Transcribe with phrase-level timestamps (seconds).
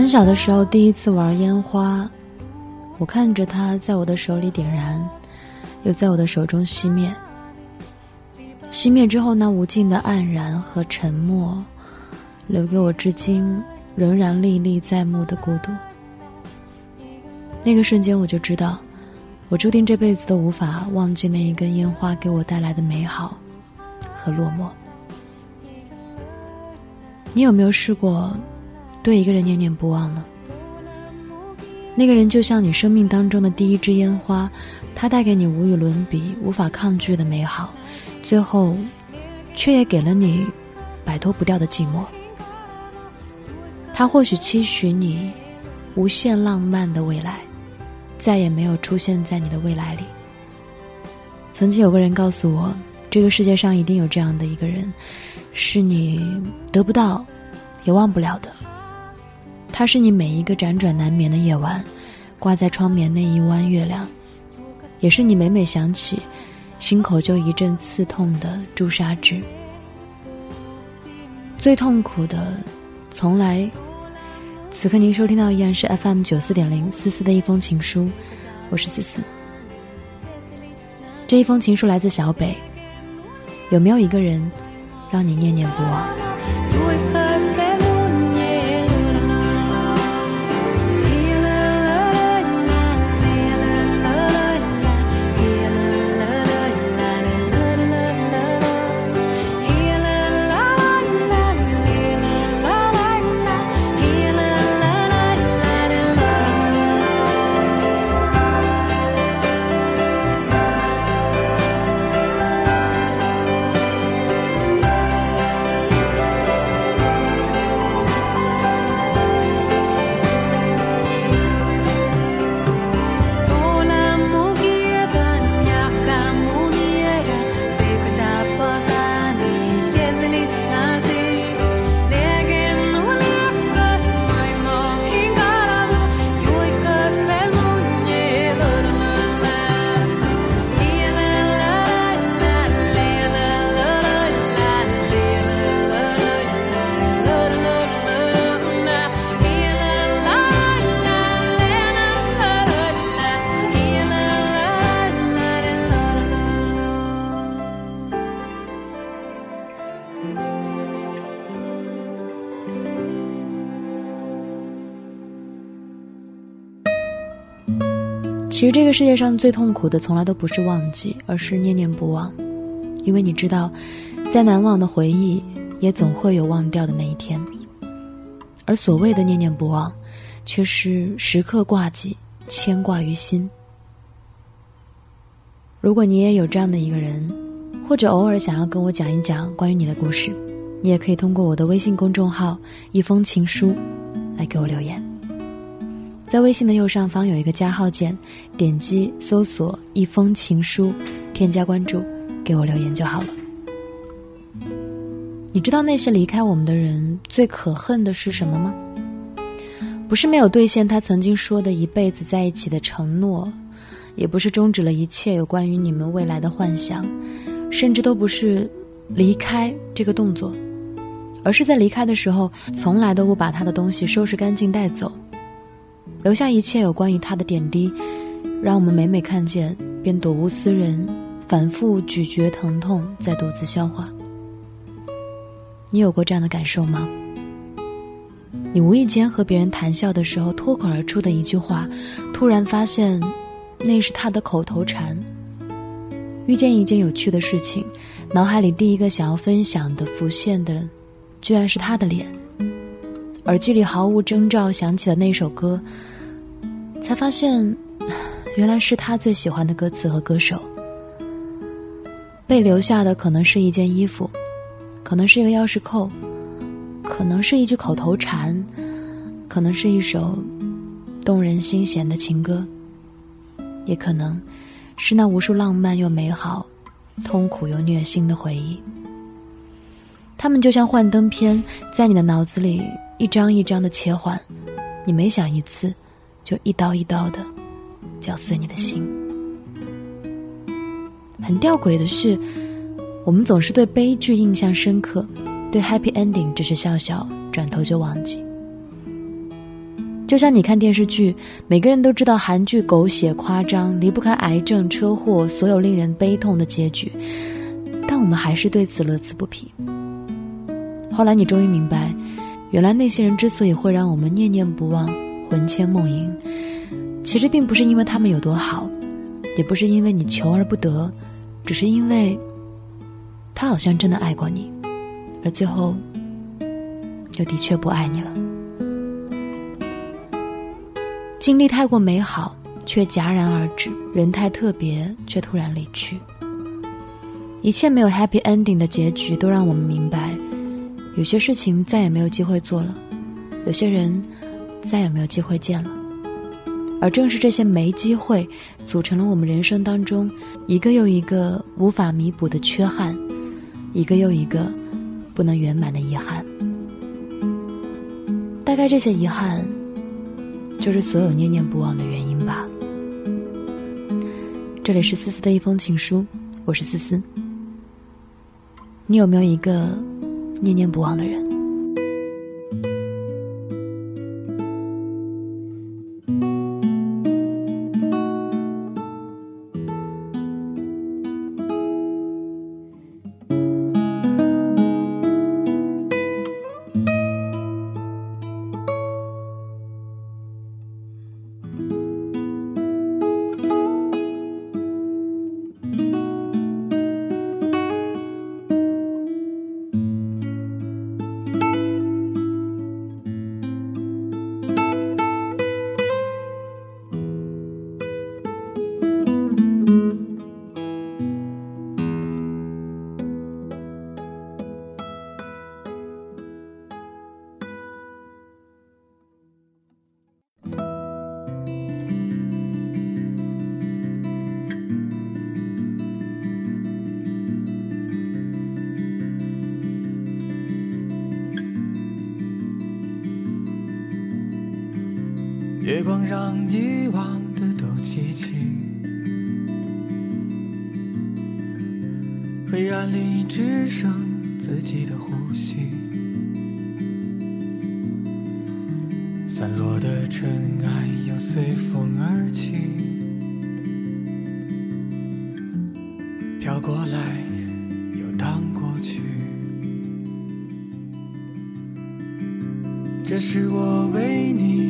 [0.00, 2.10] 很小的时候，第一次玩烟花，
[2.96, 4.98] 我看着它在我的手里点燃，
[5.82, 7.14] 又在我的手中熄灭。
[8.70, 11.62] 熄灭之后，那无尽的黯然和沉默，
[12.46, 13.62] 留给我至今
[13.94, 15.70] 仍然历历在目的孤独。
[17.62, 18.78] 那个瞬间，我就知道，
[19.50, 23.36] 我注定这辈子都无法忘记那一根烟花给我带来的美好
[24.14, 24.66] 和落寞。
[27.34, 28.34] 你有没有试过
[29.02, 30.24] 对一个人念念不忘呢？
[31.94, 34.50] 那个人就像你生命当中的第一支烟花，
[34.94, 37.74] 他带给你无与伦比、无法抗拒的美好，
[38.22, 38.76] 最后
[39.54, 40.46] 却也给了你
[41.04, 42.04] 摆脱不掉的寂寞。
[43.92, 45.30] 他或许期许你
[45.94, 47.40] 无限浪漫的未来，
[48.16, 50.04] 再也没有出现在你的未来里。
[51.52, 52.74] 曾经有个人告诉我，
[53.10, 54.90] 这个世界上一定有这样的一个人。
[55.52, 56.24] 是你
[56.72, 57.26] 得不到，
[57.82, 58.50] 也忘不了的。
[59.72, 61.82] 它是你每一个辗转难眠的夜晚，
[62.38, 64.06] 挂在窗边那一弯月亮，
[65.00, 66.20] 也是你每每想起，
[66.78, 69.40] 心口就一阵刺痛的朱砂痣。
[71.56, 72.54] 最痛苦的，
[73.10, 73.70] 从来。
[74.72, 78.08] 此刻您收听到依然是 FM 九四点零思思的一封情书，
[78.70, 79.20] 我是思思。
[81.26, 82.56] 这一封情书来自小北，
[83.70, 84.50] 有没有一个人？
[85.10, 86.19] 让你念念不忘。
[168.50, 172.30] 其实这个世界上最痛苦的，从来都不是忘记，而是念念不忘。
[173.04, 173.72] 因为你知道，
[174.30, 175.42] 再难忘的回忆，
[175.78, 177.40] 也总会有忘掉的那一天。
[178.66, 179.90] 而所谓的念念不忘，
[180.44, 182.14] 却是时刻挂记，
[182.48, 183.48] 牵挂于心。
[185.80, 187.32] 如果你也有这样的一个人，
[187.88, 190.30] 或者偶尔想要跟我讲一讲关于你的故事，
[190.82, 192.58] 你也可以通过我的微信公众号
[192.92, 193.74] “一封情书”
[194.36, 195.09] 来给我留言。
[196.30, 198.16] 在微信的右上方有一个加号键，
[198.56, 200.94] 点击搜索“一封情书”，
[201.34, 202.00] 添加关注，
[202.44, 203.26] 给我留言就好了。
[205.52, 208.72] 你知道那些离开我们的人最可恨的是什么吗？
[210.08, 213.52] 不是没有兑现他曾经说的一辈子在一起的承诺，
[214.14, 217.04] 也不是终止了一切有关于你们未来的幻想，
[217.72, 218.70] 甚至都不是
[219.08, 220.54] 离开这个动作，
[221.42, 225.10] 而是在离开的时候，从来都不把他的东西收拾干净带走。
[226.22, 227.90] 留下一切有关于他的点滴，
[228.62, 231.08] 让我们每每看见，便睹物思人，
[231.46, 234.08] 反复咀嚼疼痛，再独自消化。
[235.88, 237.08] 你有过这样的感受吗？
[238.72, 241.88] 你无意间和别人谈笑的时候，脱口而出的一句话，
[242.32, 243.20] 突然发现，
[243.78, 245.18] 那是他的口头禅。
[246.46, 247.84] 遇见一件有趣的事情，
[248.32, 250.86] 脑海里第一个想要分享的浮现的，
[251.40, 252.30] 居然是他的脸。
[253.44, 255.80] 耳机里毫无征兆响起的那首歌。
[257.02, 257.76] 才发现，
[258.56, 260.60] 原来是他最喜欢的歌词和歌手。
[262.46, 264.28] 被留下的可能是一件衣服，
[265.02, 266.10] 可能是一个钥匙扣，
[267.02, 268.54] 可能是一句口头禅，
[269.48, 270.36] 可能是一首
[271.24, 272.64] 动人心弦的情歌，
[273.86, 274.40] 也可能
[274.96, 276.66] 是那无数浪漫又美好、
[277.24, 278.80] 痛苦又虐心的回忆。
[280.36, 281.62] 他们就像幻灯片，
[281.96, 282.82] 在你的脑子里
[283.20, 284.40] 一张一张的切换，
[285.04, 285.92] 你每想一次，
[286.42, 287.38] 就一刀一刀的
[288.18, 289.06] 绞碎你的心。
[291.42, 292.38] 很吊诡的是，
[293.26, 295.26] 我们总是对悲剧印象深刻，
[295.70, 298.42] 对 happy ending 只是笑笑，转头就忘记。
[300.26, 301.36] 就像你看电视剧，
[301.68, 307.12] 每个人都知道韩剧狗血夸张，离不开癌症、车祸，所有令人悲痛的结局，
[308.08, 309.70] 但我们还是对此乐此不疲。
[311.12, 312.09] 后来你终于明白，
[312.70, 315.08] 原来那些人之所以会让我们念念不忘、
[315.50, 316.30] 魂牵梦萦，
[317.24, 318.88] 其实并不是因为他们有多好，
[319.56, 321.10] 也不是因为你求而不得，
[321.64, 322.38] 只是因为，
[323.54, 324.70] 他好像真的爱过你，
[325.44, 325.96] 而最后，
[327.38, 328.32] 又的确不爱你了。
[331.40, 332.54] 经历太过美好，
[332.86, 336.18] 却戛然而止；人太特别，却突然离去。
[337.62, 340.30] 一切没有 happy ending 的结局，都让我们明白。
[341.20, 342.96] 有些事情再也没有机会做了，
[343.66, 344.22] 有些人
[344.80, 345.90] 再也没有机会见了，
[346.98, 348.48] 而正是这些没机会，
[348.86, 350.30] 组成了我们人生当中
[350.66, 353.14] 一个又一个无法弥补的缺憾，
[353.92, 354.72] 一个又一个
[355.34, 356.42] 不能圆满的遗憾。
[358.64, 359.62] 大概这些遗憾，
[360.80, 362.66] 就是所有念念不忘的原因吧。
[364.82, 366.24] 这里是思思的一封情书，
[366.64, 367.20] 我是思思。
[369.06, 370.02] 你有没有一个？
[370.60, 371.49] 念念不忘的人。
[435.82, 438.52] 月光让遗忘的都记起，
[442.70, 444.12] 黑暗里只剩
[444.58, 445.76] 自己的呼吸，
[449.48, 450.50] 散落的尘
[450.84, 452.74] 埃又随风而起，
[456.60, 457.42] 飘过来
[458.20, 459.22] 又荡过去，
[463.24, 464.89] 这是我为你。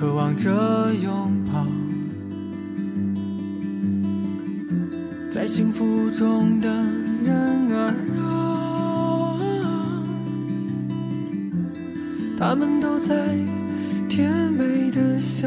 [0.00, 0.50] 渴望着
[0.94, 1.66] 拥抱，
[5.30, 6.68] 在幸福中的
[7.22, 9.36] 人儿啊，
[12.38, 13.14] 他们都在
[14.08, 15.46] 甜美的笑。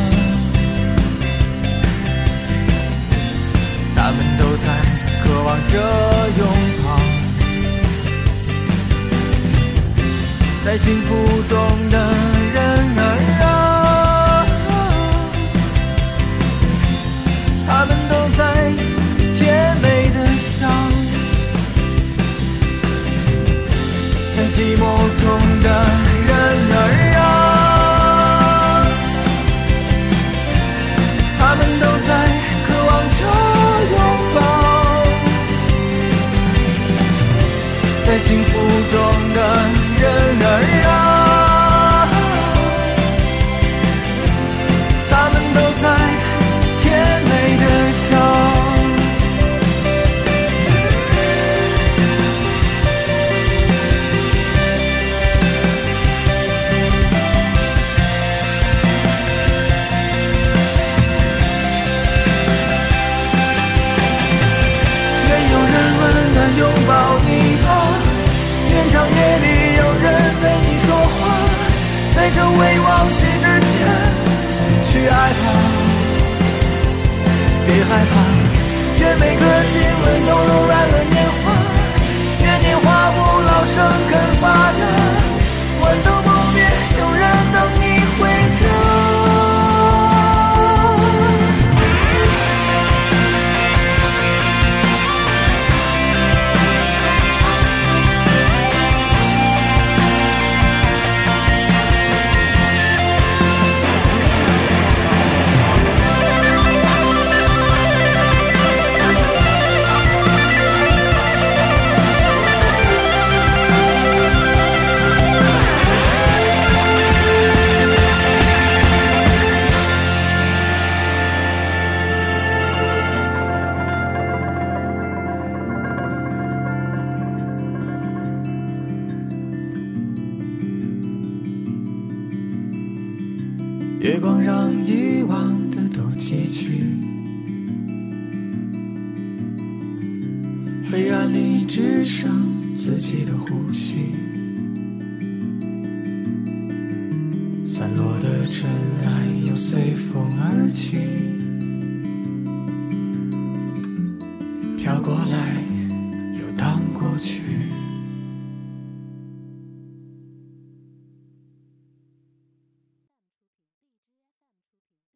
[5.41, 5.73] 渴望着
[6.37, 6.47] 拥
[6.85, 6.87] 抱，
[10.63, 11.57] 在幸福中
[11.89, 12.13] 的
[77.91, 79.90] 害怕，愿每个心。
[141.73, 144.07] 只剩自己的呼吸，
[147.65, 148.69] 散落的尘
[149.05, 150.97] 埃又随风而起，
[154.77, 155.50] 飘过来。